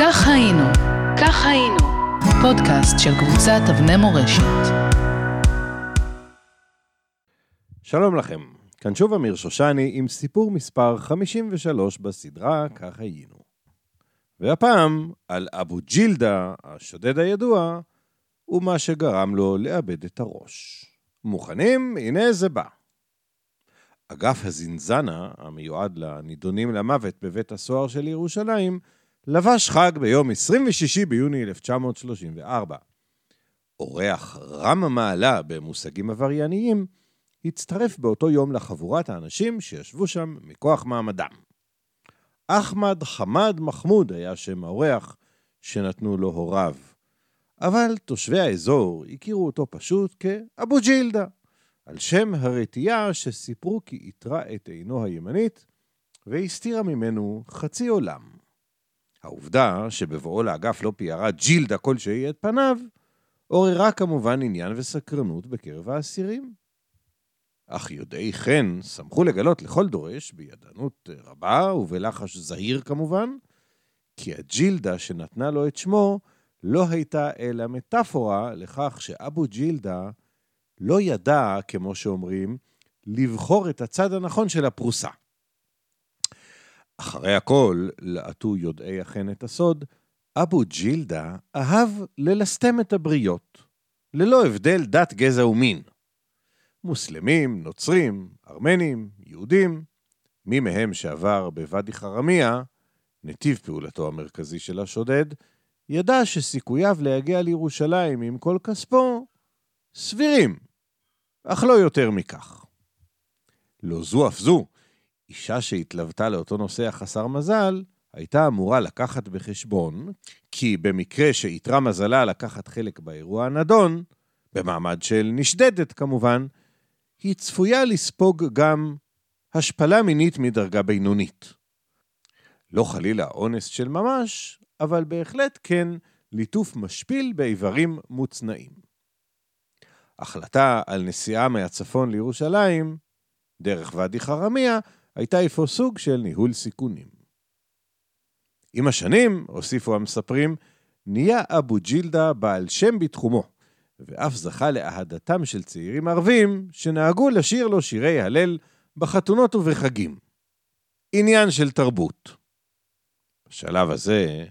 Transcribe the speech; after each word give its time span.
כך 0.00 0.28
היינו, 0.28 0.64
כך 1.20 1.46
היינו, 1.46 1.76
פודקאסט 2.42 2.98
של 2.98 3.10
קבוצת 3.20 3.60
אבני 3.70 3.96
מורשת. 3.96 4.72
שלום 7.82 8.16
לכם, 8.16 8.40
כאן 8.80 8.94
שוב 8.94 9.12
אמיר 9.12 9.34
שושני 9.34 9.90
עם 9.94 10.08
סיפור 10.08 10.50
מספר 10.50 10.96
53 10.96 11.98
בסדרה 11.98 12.68
כך 12.68 12.98
היינו. 12.98 13.36
והפעם 14.40 15.12
על 15.28 15.48
אבו 15.52 15.78
ג'ילדה, 15.84 16.54
השודד 16.64 17.18
הידוע, 17.18 17.80
ומה 18.48 18.78
שגרם 18.78 19.36
לו 19.36 19.56
לאבד 19.58 20.04
את 20.04 20.20
הראש. 20.20 20.86
מוכנים? 21.24 21.96
הנה 22.00 22.32
זה 22.32 22.48
בא. 22.48 22.64
אגף 24.08 24.44
הזינזנה, 24.44 25.30
המיועד 25.38 25.98
לנידונים 25.98 26.74
למוות 26.74 27.14
בבית 27.22 27.52
הסוהר 27.52 27.88
של 27.88 28.08
ירושלים, 28.08 28.80
לבש 29.28 29.70
חג 29.70 29.92
ביום 30.00 30.30
26 30.30 30.98
ביוני 30.98 31.42
1934. 31.42 32.76
אורח 33.80 34.36
רם 34.36 34.84
המעלה 34.84 35.42
במושגים 35.42 36.10
עברייניים, 36.10 36.86
הצטרף 37.44 37.98
באותו 37.98 38.30
יום 38.30 38.52
לחבורת 38.52 39.08
האנשים 39.08 39.60
שישבו 39.60 40.06
שם 40.06 40.36
מכוח 40.42 40.84
מעמדם. 40.84 41.30
אחמד 42.48 43.02
חמד 43.02 43.60
מחמוד 43.60 44.12
היה 44.12 44.36
שם 44.36 44.64
האורח 44.64 45.16
שנתנו 45.62 46.16
לו 46.16 46.28
הוריו, 46.28 46.74
אבל 47.60 47.96
תושבי 48.04 48.40
האזור 48.40 49.04
הכירו 49.12 49.46
אותו 49.46 49.66
פשוט 49.70 50.14
כאבו 50.20 50.76
ג'ילדה, 50.80 51.26
על 51.86 51.98
שם 51.98 52.34
הרתיעה 52.34 53.14
שסיפרו 53.14 53.80
כי 53.86 53.96
איתרה 53.96 54.42
את 54.54 54.68
עינו 54.68 55.04
הימנית 55.04 55.66
והסתירה 56.26 56.82
ממנו 56.82 57.44
חצי 57.50 57.88
עולם. 57.88 58.35
העובדה 59.22 59.90
שבבואו 59.90 60.42
לאגף 60.42 60.82
לא 60.82 60.92
פיארה 60.96 61.30
ג'ילדה 61.30 61.78
כלשהי 61.78 62.30
את 62.30 62.36
פניו, 62.40 62.76
עוררה 63.46 63.92
כמובן 63.92 64.42
עניין 64.42 64.72
וסקרנות 64.76 65.46
בקרב 65.46 65.88
האסירים. 65.88 66.52
אך 67.66 67.90
יודעי 67.90 68.32
חן 68.32 68.78
שמחו 68.82 69.24
לגלות 69.24 69.62
לכל 69.62 69.88
דורש, 69.88 70.32
בידענות 70.32 71.08
רבה 71.24 71.74
ובלחש 71.74 72.36
זהיר 72.36 72.80
כמובן, 72.80 73.36
כי 74.16 74.34
הג'ילדה 74.34 74.98
שנתנה 74.98 75.50
לו 75.50 75.66
את 75.66 75.76
שמו 75.76 76.20
לא 76.62 76.86
הייתה 76.90 77.30
אלא 77.38 77.66
מטאפורה 77.66 78.54
לכך 78.54 79.02
שאבו 79.02 79.44
ג'ילדה 79.48 80.10
לא 80.80 81.00
ידע, 81.00 81.58
כמו 81.68 81.94
שאומרים, 81.94 82.56
לבחור 83.06 83.70
את 83.70 83.80
הצד 83.80 84.12
הנכון 84.12 84.48
של 84.48 84.64
הפרוסה. 84.64 85.08
אחרי 86.98 87.34
הכל, 87.34 87.88
לעטו 88.00 88.56
יודעי 88.56 89.00
החן 89.00 89.30
את 89.30 89.42
הסוד, 89.42 89.84
אבו 90.36 90.60
ג'ילדה 90.64 91.36
אהב 91.56 91.88
ללסתם 92.18 92.80
את 92.80 92.92
הבריות, 92.92 93.62
ללא 94.14 94.46
הבדל 94.46 94.84
דת, 94.84 95.14
גזע 95.14 95.46
ומין. 95.46 95.82
מוסלמים, 96.84 97.62
נוצרים, 97.62 98.28
ארמנים, 98.48 99.10
יהודים, 99.18 99.84
מי 100.46 100.60
מהם 100.60 100.94
שעבר 100.94 101.50
בוואדי 101.50 101.92
חרמיה, 101.92 102.62
נתיב 103.24 103.58
פעולתו 103.64 104.08
המרכזי 104.08 104.58
של 104.58 104.80
השודד, 104.80 105.26
ידע 105.88 106.24
שסיכוייו 106.24 106.96
להגיע 107.00 107.42
לירושלים 107.42 108.22
עם 108.22 108.38
כל 108.38 108.58
כספו 108.64 109.26
סבירים, 109.94 110.56
אך 111.44 111.64
לא 111.64 111.72
יותר 111.72 112.10
מכך. 112.10 112.64
לא 113.82 114.02
זו 114.02 114.28
אף 114.28 114.38
זו, 114.38 114.66
אישה 115.28 115.60
שהתלוותה 115.60 116.28
לאותו 116.28 116.56
נוסע 116.56 116.90
חסר 116.90 117.26
מזל, 117.26 117.82
הייתה 118.14 118.46
אמורה 118.46 118.80
לקחת 118.80 119.28
בחשבון, 119.28 120.12
כי 120.50 120.76
במקרה 120.76 121.32
שאיתרה 121.32 121.80
מזלה 121.80 122.24
לקחת 122.24 122.68
חלק 122.68 123.00
באירוע 123.00 123.46
הנדון, 123.46 124.02
במעמד 124.52 125.02
של 125.02 125.30
נשדדת 125.32 125.92
כמובן, 125.92 126.46
היא 127.22 127.34
צפויה 127.34 127.84
לספוג 127.84 128.44
גם 128.52 128.96
השפלה 129.54 130.02
מינית 130.02 130.38
מדרגה 130.38 130.82
בינונית. 130.82 131.54
לא 132.72 132.84
חלילה 132.84 133.26
אונס 133.26 133.64
של 133.64 133.88
ממש, 133.88 134.60
אבל 134.80 135.04
בהחלט 135.04 135.58
כן 135.62 135.88
ליטוף 136.32 136.76
משפיל 136.76 137.32
באיברים 137.36 137.98
מוצנעים. 138.10 138.72
החלטה 140.18 140.82
על 140.86 141.02
נסיעה 141.02 141.48
מהצפון 141.48 142.10
לירושלים, 142.10 142.96
דרך 143.62 143.94
ואדי 143.94 144.20
חרמיה, 144.20 144.78
הייתה 145.16 145.46
אפוא 145.46 145.66
סוג 145.66 145.98
של 145.98 146.16
ניהול 146.16 146.52
סיכונים. 146.52 147.08
עם 148.72 148.86
השנים, 148.86 149.44
הוסיפו 149.48 149.94
המספרים, 149.94 150.56
נהיה 151.06 151.42
אבו 151.48 151.76
ג'ילדה 151.80 152.32
בעל 152.32 152.68
שם 152.68 152.98
בתחומו, 152.98 153.42
ואף 153.98 154.34
זכה 154.34 154.70
לאהדתם 154.70 155.44
של 155.44 155.62
צעירים 155.62 156.08
ערבים 156.08 156.68
שנהגו 156.72 157.30
לשיר 157.30 157.66
לו 157.66 157.82
שירי 157.82 158.20
הלל 158.20 158.58
בחתונות 158.96 159.54
ובחגים. 159.54 160.18
עניין 161.12 161.50
של 161.50 161.70
תרבות. 161.70 162.36
בשלב 163.48 163.90
הזה 163.90 164.46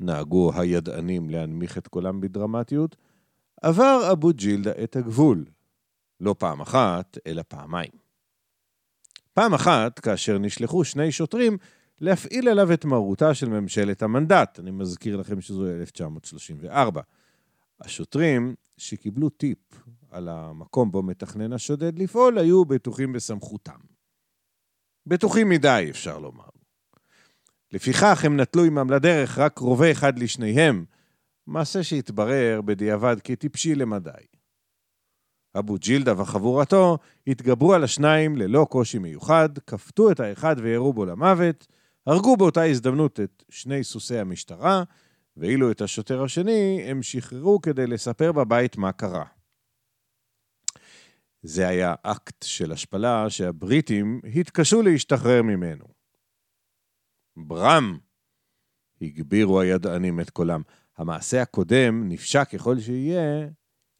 נהגו 0.00 0.52
הידענים 0.54 1.30
להנמיך 1.30 1.78
את 1.78 1.88
קולם 1.88 2.20
בדרמטיות, 2.20 2.96
עבר 3.62 4.08
אבו 4.12 4.32
ג'ילדה 4.32 4.72
את 4.84 4.96
הגבול, 4.96 5.44
לא 6.20 6.34
פעם 6.38 6.60
אחת, 6.60 7.18
אלא 7.26 7.42
פעמיים. 7.48 8.05
פעם 9.36 9.54
אחת, 9.54 9.98
כאשר 9.98 10.38
נשלחו 10.38 10.84
שני 10.84 11.12
שוטרים 11.12 11.58
להפעיל 12.00 12.48
עליו 12.48 12.72
את 12.72 12.84
מרותה 12.84 13.34
של 13.34 13.48
ממשלת 13.48 14.02
המנדט, 14.02 14.60
אני 14.60 14.70
מזכיר 14.70 15.16
לכם 15.16 15.40
שזו 15.40 15.66
1934. 15.66 17.02
השוטרים 17.80 18.54
שקיבלו 18.76 19.28
טיפ 19.28 19.58
על 20.10 20.28
המקום 20.28 20.90
בו 20.90 21.02
מתכנן 21.02 21.52
השודד 21.52 21.98
לפעול, 21.98 22.38
היו 22.38 22.64
בטוחים 22.64 23.12
בסמכותם. 23.12 23.78
בטוחים 25.06 25.48
מדי, 25.48 25.86
אפשר 25.90 26.18
לומר. 26.18 26.48
לפיכך 27.72 28.24
הם 28.24 28.40
נטלו 28.40 28.64
עמם 28.64 28.90
לדרך 28.90 29.38
רק 29.38 29.58
רובה 29.58 29.92
אחד 29.92 30.18
לשניהם, 30.18 30.84
מעשה 31.46 31.82
שהתברר 31.82 32.60
בדיעבד 32.64 33.16
כטיפשי 33.24 33.74
למדי. 33.74 34.10
אבו 35.58 35.76
ג'ילדה 35.78 36.20
וחבורתו 36.20 36.98
התגברו 37.26 37.74
על 37.74 37.84
השניים 37.84 38.36
ללא 38.36 38.66
קושי 38.70 38.98
מיוחד, 38.98 39.58
כפתו 39.66 40.10
את 40.10 40.20
האחד 40.20 40.56
וירו 40.58 40.92
בו 40.92 41.04
למוות, 41.04 41.66
הרגו 42.06 42.36
באותה 42.36 42.62
הזדמנות 42.62 43.20
את 43.20 43.44
שני 43.50 43.84
סוסי 43.84 44.18
המשטרה, 44.18 44.82
ואילו 45.36 45.70
את 45.70 45.80
השוטר 45.80 46.22
השני 46.22 46.82
הם 46.86 47.02
שחררו 47.02 47.60
כדי 47.60 47.86
לספר 47.86 48.32
בבית 48.32 48.76
מה 48.76 48.92
קרה. 48.92 49.24
זה 51.42 51.68
היה 51.68 51.94
אקט 52.02 52.42
של 52.42 52.72
השפלה 52.72 53.30
שהבריטים 53.30 54.20
התקשו 54.34 54.82
להשתחרר 54.82 55.42
ממנו. 55.42 55.84
ברם! 57.36 57.98
הגבירו 59.00 59.60
הידענים 59.60 60.20
את 60.20 60.30
קולם. 60.30 60.62
המעשה 60.96 61.42
הקודם, 61.42 62.08
נפשע 62.08 62.44
ככל 62.44 62.80
שיהיה, 62.80 63.48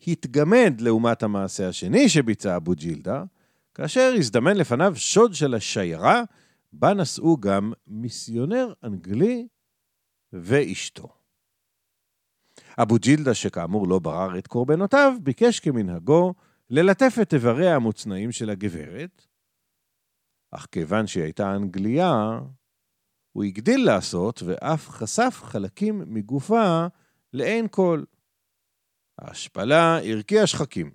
התגמד 0.06 0.80
לעומת 0.80 1.22
המעשה 1.22 1.68
השני 1.68 2.08
שביצע 2.08 2.56
אבו 2.56 2.74
ג'ילדה, 2.74 3.24
כאשר 3.74 4.12
הזדמן 4.18 4.56
לפניו 4.56 4.96
שוד 4.96 5.34
של 5.34 5.54
השיירה, 5.54 6.22
בה 6.72 6.94
נסעו 6.94 7.36
גם 7.36 7.72
מיסיונר 7.86 8.72
אנגלי 8.84 9.46
ואשתו. 10.32 11.08
אבו 12.78 12.96
ג'ילדה, 12.98 13.34
שכאמור 13.34 13.88
לא 13.88 13.98
ברר 13.98 14.38
את 14.38 14.46
קורבנותיו, 14.46 15.12
ביקש 15.22 15.60
כמנהגו 15.60 16.34
ללטף 16.70 17.16
את 17.22 17.34
איבריה 17.34 17.76
המוצנעים 17.76 18.32
של 18.32 18.50
הגברת, 18.50 19.26
אך 20.50 20.66
כיוון 20.72 21.06
שהיא 21.06 21.24
הייתה 21.24 21.56
אנגליה, 21.56 22.40
הוא 23.32 23.44
הגדיל 23.44 23.84
לעשות 23.84 24.42
ואף 24.42 24.88
חשף 24.88 25.40
חלקים 25.42 26.02
מגופה 26.06 26.86
לעין 27.32 27.66
כל. 27.70 28.02
ההשפלה 29.18 29.98
הרקיעה 29.98 30.46
שחקים. 30.46 30.90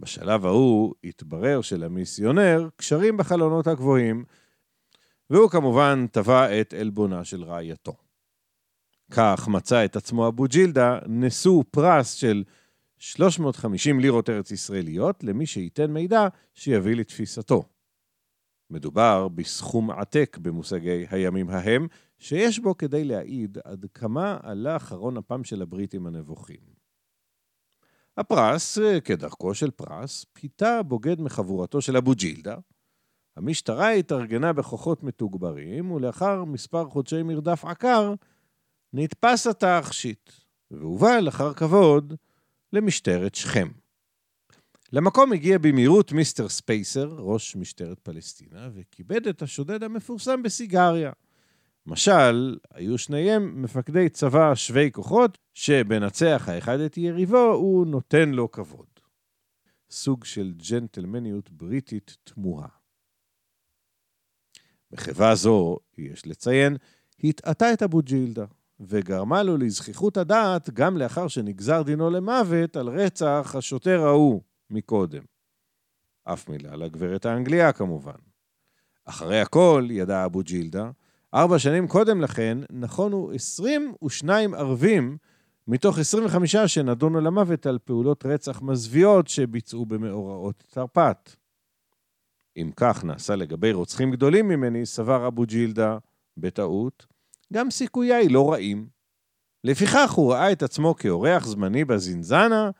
בשלב 0.00 0.46
ההוא 0.46 0.94
התברר 1.04 1.60
שלמיסיונר 1.60 2.68
קשרים 2.76 3.16
בחלונות 3.16 3.66
הגבוהים, 3.66 4.24
והוא 5.30 5.50
כמובן 5.50 6.06
תבע 6.12 6.60
את 6.60 6.74
עלבונה 6.74 7.24
של 7.24 7.44
רעייתו. 7.44 7.96
כך 9.10 9.48
מצא 9.48 9.84
את 9.84 9.96
עצמו 9.96 10.28
אבו 10.28 10.44
ג'ילדה 10.48 10.98
נשוא 11.06 11.64
פרס 11.70 12.12
של 12.12 12.44
350 12.98 14.00
לירות 14.00 14.30
ארץ 14.30 14.50
ישראליות 14.50 15.24
למי 15.24 15.46
שייתן 15.46 15.90
מידע 15.90 16.28
שיביא 16.54 16.96
לתפיסתו. 16.96 17.64
מדובר 18.70 19.28
בסכום 19.28 19.90
עתק 19.90 20.38
במושגי 20.42 21.06
הימים 21.10 21.50
ההם, 21.50 21.86
שיש 22.18 22.58
בו 22.58 22.76
כדי 22.76 23.04
להעיד 23.04 23.58
עד 23.64 23.86
כמה 23.94 24.38
עלה 24.42 24.76
אחרון 24.76 25.16
אפם 25.16 25.44
של 25.44 25.62
הבריטים 25.62 26.06
הנבוכים. 26.06 26.60
הפרס, 28.16 28.78
כדרכו 29.04 29.54
של 29.54 29.70
פרס, 29.70 30.26
פיתה 30.32 30.82
בוגד 30.82 31.20
מחבורתו 31.20 31.80
של 31.80 31.96
אבו 31.96 32.14
ג'ילדה, 32.14 32.56
המשטרה 33.36 33.90
התארגנה 33.90 34.52
בכוחות 34.52 35.02
מתוגברים, 35.02 35.90
ולאחר 35.90 36.44
מספר 36.44 36.88
חודשי 36.88 37.22
מרדף 37.22 37.64
עקר, 37.64 38.14
נתפס 38.92 39.46
התכשיט, 39.46 40.30
והובא 40.70 41.20
לאחר 41.20 41.54
כבוד 41.54 42.14
למשטרת 42.72 43.34
שכם. 43.34 43.68
למקום 44.92 45.32
הגיע 45.32 45.58
במהירות 45.58 46.12
מיסטר 46.12 46.48
ספייסר, 46.48 47.14
ראש 47.18 47.56
משטרת 47.56 47.98
פלסטינה, 47.98 48.68
וכיבד 48.74 49.26
את 49.26 49.42
השודד 49.42 49.82
המפורסם 49.82 50.42
בסיגריה. 50.42 51.12
משל, 51.86 52.58
היו 52.74 52.98
שניהם 52.98 53.62
מפקדי 53.62 54.08
צבא 54.08 54.54
שווי 54.54 54.90
כוחות, 54.92 55.38
שבנצח 55.54 56.48
האחד 56.48 56.80
את 56.80 56.96
יריבו, 56.96 57.52
הוא 57.52 57.86
נותן 57.86 58.28
לו 58.28 58.50
כבוד. 58.50 58.86
סוג 59.90 60.24
של 60.24 60.52
ג'נטלמניות 60.70 61.50
בריטית 61.50 62.16
תמוהה. 62.24 62.68
מחווה 64.92 65.34
זו, 65.34 65.78
יש 65.98 66.26
לציין, 66.26 66.76
הטעתה 67.24 67.72
את 67.72 67.82
אבו 67.82 68.02
ג'ילדה, 68.02 68.44
וגרמה 68.80 69.42
לו 69.42 69.56
לזכיחות 69.56 70.16
הדעת 70.16 70.70
גם 70.70 70.96
לאחר 70.96 71.28
שנגזר 71.28 71.82
דינו 71.82 72.10
למוות 72.10 72.76
על 72.76 72.88
רצח 72.88 73.54
השוטר 73.58 74.00
ההוא 74.00 74.40
מקודם. 74.70 75.22
אף 76.24 76.48
מילה 76.48 76.76
לגברת 76.76 77.26
האנגליה 77.26 77.72
כמובן. 77.72 78.18
אחרי 79.04 79.40
הכל, 79.40 79.88
ידע 79.90 80.24
אבו 80.24 80.42
ג'ילדה, 80.42 80.90
ארבע 81.34 81.58
שנים 81.58 81.88
קודם 81.88 82.20
לכן 82.20 82.58
נכונו 82.70 83.32
22 83.34 84.54
ערבים 84.54 85.16
מתוך 85.66 85.98
25 85.98 86.56
שנדונו 86.56 87.20
למוות 87.20 87.66
על 87.66 87.78
פעולות 87.84 88.26
רצח 88.26 88.62
מזוויעות 88.62 89.28
שביצעו 89.28 89.86
במאורעות 89.86 90.64
תרפ"ט. 90.70 91.36
אם 92.56 92.70
כך 92.76 93.04
נעשה 93.04 93.36
לגבי 93.36 93.72
רוצחים 93.72 94.10
גדולים 94.10 94.48
ממני, 94.48 94.86
סבר 94.86 95.26
אבו 95.26 95.46
ג'ילדה, 95.46 95.98
בטעות, 96.36 97.06
גם 97.52 97.70
סיכויי 97.70 98.28
לא 98.28 98.52
רעים. 98.52 98.88
לפיכך 99.64 100.10
הוא 100.10 100.32
ראה 100.32 100.52
את 100.52 100.62
עצמו 100.62 100.94
כאורח 100.96 101.46
זמני 101.46 101.84
בזינזנה, 101.84 102.70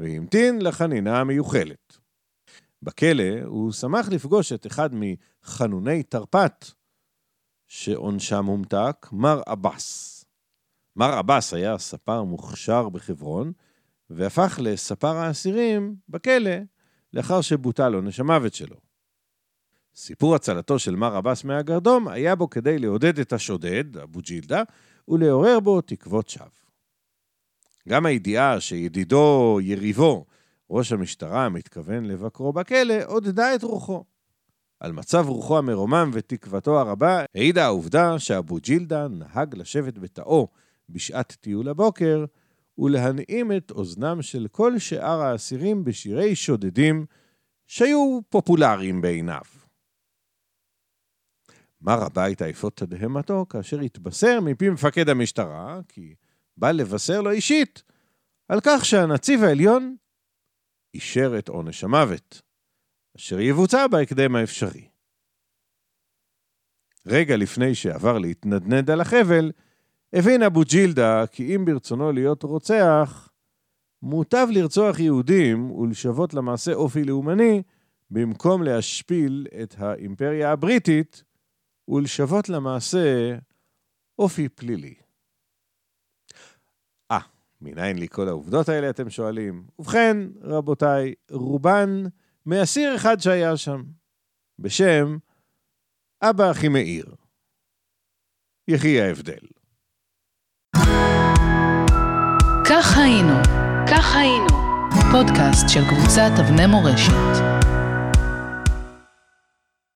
והמתין 0.00 0.62
לחנינה 0.62 1.20
המיוחלת. 1.20 1.98
בכלא 2.82 3.42
הוא 3.44 3.72
שמח 3.72 4.08
לפגוש 4.08 4.52
את 4.52 4.66
אחד 4.66 4.90
מחנוני 4.92 6.02
תרפ"ט, 6.02 6.64
שעונשם 7.68 8.44
הומתק, 8.44 9.06
מר 9.12 9.40
עבאס. 9.46 10.24
מר 10.96 11.12
עבאס 11.12 11.54
היה 11.54 11.78
ספר 11.78 12.22
מוכשר 12.22 12.88
בחברון, 12.88 13.52
והפך 14.10 14.58
לספר 14.62 15.16
האסירים 15.16 15.96
בכלא 16.08 16.56
לאחר 17.12 17.40
שבוטל 17.40 17.94
עונש 17.94 18.20
המוות 18.20 18.54
שלו. 18.54 18.76
סיפור 19.94 20.34
הצלתו 20.34 20.78
של 20.78 20.96
מר 20.96 21.16
עבאס 21.16 21.44
מהגרדום 21.44 22.08
היה 22.08 22.34
בו 22.34 22.50
כדי 22.50 22.78
לעודד 22.78 23.18
את 23.18 23.32
השודד, 23.32 23.96
אבו 23.96 24.20
ג'ילדה, 24.20 24.62
ולעורר 25.08 25.60
בו 25.60 25.80
תקוות 25.80 26.28
שווא. 26.28 26.59
גם 27.88 28.06
הידיעה 28.06 28.60
שידידו, 28.60 29.58
יריבו, 29.62 30.24
ראש 30.70 30.92
המשטרה, 30.92 31.48
מתכוון 31.48 32.04
לבקרו 32.04 32.52
בכלא, 32.52 32.94
עודדה 33.06 33.54
את 33.54 33.62
רוחו. 33.62 34.04
על 34.80 34.92
מצב 34.92 35.24
רוחו 35.28 35.58
המרומם 35.58 36.10
ותקוותו 36.12 36.80
הרבה, 36.80 37.24
העידה 37.34 37.64
העובדה 37.64 38.18
שאבו 38.18 38.56
ג'ילדה 38.60 39.08
נהג 39.08 39.54
לשבת 39.54 39.98
בתאו 39.98 40.48
בשעת 40.88 41.36
טיול 41.40 41.68
הבוקר, 41.68 42.24
ולהנעים 42.78 43.52
את 43.52 43.70
אוזנם 43.70 44.22
של 44.22 44.46
כל 44.50 44.78
שאר 44.78 45.20
האסירים 45.20 45.84
בשירי 45.84 46.36
שודדים 46.36 47.06
שהיו 47.66 48.20
פופולריים 48.28 49.00
בעיניו. 49.00 49.40
מר 51.80 52.04
הביתה 52.04 52.50
אפוא 52.50 52.70
תדהמתו 52.74 53.46
כאשר 53.48 53.80
התבשר 53.80 54.40
מפי 54.40 54.70
מפקד 54.70 55.08
המשטרה, 55.08 55.80
כי 55.88 56.14
בא 56.60 56.70
לבשר 56.70 57.20
לו 57.20 57.30
אישית, 57.30 57.82
על 58.48 58.60
כך 58.62 58.84
שהנציב 58.84 59.42
העליון 59.42 59.96
אישר 60.94 61.38
את 61.38 61.48
עונש 61.48 61.84
המוות, 61.84 62.42
אשר 63.16 63.40
יבוצע 63.40 63.86
בהקדם 63.86 64.36
האפשרי. 64.36 64.88
רגע 67.06 67.36
לפני 67.36 67.74
שעבר 67.74 68.18
להתנדנד 68.18 68.90
על 68.90 69.00
החבל, 69.00 69.52
הבין 70.12 70.42
אבו 70.42 70.60
ג'ילדה 70.64 71.26
כי 71.26 71.56
אם 71.56 71.64
ברצונו 71.64 72.12
להיות 72.12 72.42
רוצח, 72.42 73.28
מוטב 74.02 74.46
לרצוח 74.50 74.98
יהודים 74.98 75.70
ולשוות 75.70 76.34
למעשה 76.34 76.72
אופי 76.72 77.04
לאומני, 77.04 77.62
במקום 78.10 78.62
להשפיל 78.62 79.46
את 79.62 79.74
האימפריה 79.78 80.52
הבריטית 80.52 81.22
ולשוות 81.88 82.48
למעשה 82.48 83.36
אופי 84.18 84.48
פלילי. 84.48 84.94
מניין 87.62 87.98
לי 87.98 88.08
כל 88.08 88.28
העובדות 88.28 88.68
האלה, 88.68 88.90
אתם 88.90 89.10
שואלים? 89.10 89.64
ובכן, 89.78 90.16
רבותיי, 90.42 91.14
רובן 91.30 92.02
מאסיר 92.46 92.96
אחד 92.96 93.20
שהיה 93.20 93.56
שם, 93.56 93.82
בשם 94.58 95.18
אבא 96.22 96.50
אחימאיר. 96.50 97.14
יחי 98.68 99.00
ההבדל. 99.00 99.46
כך 102.64 102.98
היינו, 102.98 103.34
כך 103.90 104.16
היינו, 104.16 104.48
פודקאסט 105.12 105.68
של 105.68 105.80
קבוצת 105.88 106.30
אבני 106.40 106.66
מורשת. 106.66 107.59